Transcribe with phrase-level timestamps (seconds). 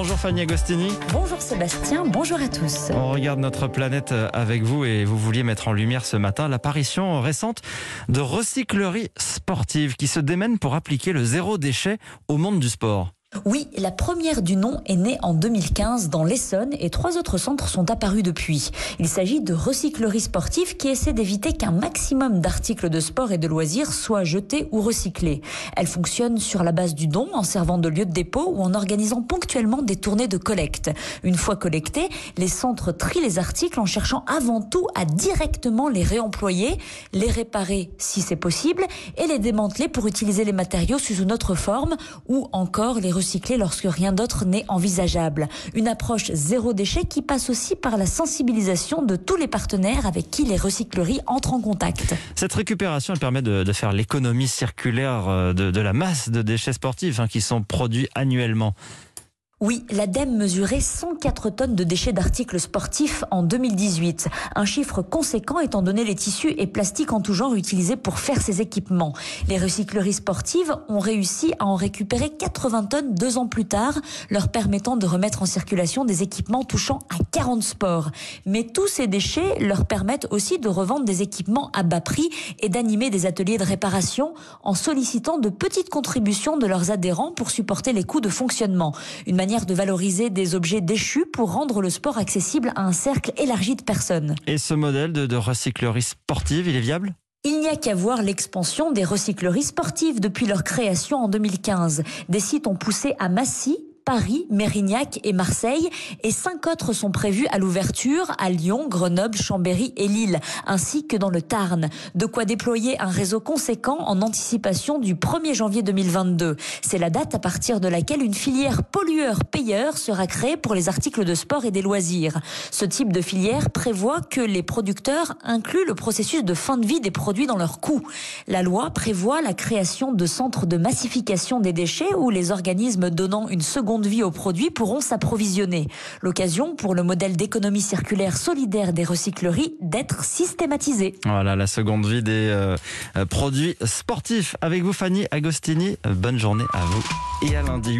[0.00, 0.88] Bonjour Fanny Agostini.
[1.12, 2.90] Bonjour Sébastien, bonjour à tous.
[2.94, 7.20] On regarde notre planète avec vous et vous vouliez mettre en lumière ce matin l'apparition
[7.20, 7.60] récente
[8.08, 13.12] de recycleries sportives qui se démènent pour appliquer le zéro déchet au monde du sport.
[13.46, 17.68] Oui, la première du nom est née en 2015 dans l'Essonne et trois autres centres
[17.68, 18.72] sont apparus depuis.
[18.98, 23.46] Il s'agit de recycleries sportives qui essaient d'éviter qu'un maximum d'articles de sport et de
[23.46, 25.42] loisirs soient jetés ou recyclés.
[25.76, 28.74] Elles fonctionnent sur la base du don en servant de lieu de dépôt ou en
[28.74, 30.90] organisant ponctuellement des tournées de collecte.
[31.22, 36.02] Une fois collectés, les centres trient les articles en cherchant avant tout à directement les
[36.02, 36.78] réemployer,
[37.12, 38.84] les réparer si c'est possible
[39.16, 41.96] et les démanteler pour utiliser les matériaux sous une autre forme
[42.28, 45.48] ou encore les recycler lorsque rien d'autre n'est envisageable.
[45.74, 50.30] Une approche zéro déchet qui passe aussi par la sensibilisation de tous les partenaires avec
[50.30, 52.14] qui les recycleries entrent en contact.
[52.34, 56.42] Cette récupération, elle permet de, de faire l'économie circulaire euh, de, de, la masse de
[56.42, 58.74] déchets sportifs hein, qui sont produits annuellement.
[59.62, 64.28] Oui, l'ADEME mesurait 104 tonnes de déchets d'articles sportifs en 2018.
[64.54, 68.40] Un chiffre conséquent étant donné les tissus et plastiques en tout genre utilisés pour faire
[68.40, 69.12] ces équipements.
[69.48, 74.00] Les recycleries sportives ont réussi à en récupérer 80 tonnes deux ans plus tard,
[74.30, 78.12] leur permettant de remettre en circulation des équipements touchant à 40 sports.
[78.46, 82.70] Mais tous ces déchets leur permettent aussi de revendre des équipements à bas prix et
[82.70, 87.92] d'animer des ateliers de réparation en sollicitant de petites contributions de leurs adhérents pour supporter
[87.92, 88.94] les coûts de fonctionnement.
[89.58, 93.82] De valoriser des objets déchus pour rendre le sport accessible à un cercle élargi de
[93.82, 94.36] personnes.
[94.46, 97.14] Et ce modèle de, de recyclerie sportive, il est viable?
[97.42, 102.04] Il n'y a qu'à voir l'expansion des recycleries sportives depuis leur création en 2015.
[102.28, 103.78] Des sites ont poussé à Massy,
[104.10, 105.88] Paris, Mérignac et Marseille
[106.24, 111.16] et cinq autres sont prévus à l'ouverture à Lyon, Grenoble, Chambéry et Lille, ainsi que
[111.16, 111.88] dans le Tarn.
[112.16, 116.56] De quoi déployer un réseau conséquent en anticipation du 1er janvier 2022.
[116.82, 121.24] C'est la date à partir de laquelle une filière pollueur-payeur sera créée pour les articles
[121.24, 122.40] de sport et des loisirs.
[122.72, 127.00] Ce type de filière prévoit que les producteurs incluent le processus de fin de vie
[127.00, 128.02] des produits dans leur coût.
[128.48, 133.46] La loi prévoit la création de centres de massification des déchets où les organismes donnant
[133.48, 135.88] une seconde de vie aux produits pourront s'approvisionner.
[136.22, 141.14] L'occasion pour le modèle d'économie circulaire solidaire des recycleries d'être systématisé.
[141.24, 142.76] Voilà la seconde vie des euh,
[143.28, 144.56] produits sportifs.
[144.60, 147.04] Avec vous Fanny Agostini, bonne journée à vous
[147.48, 147.98] et à lundi 8.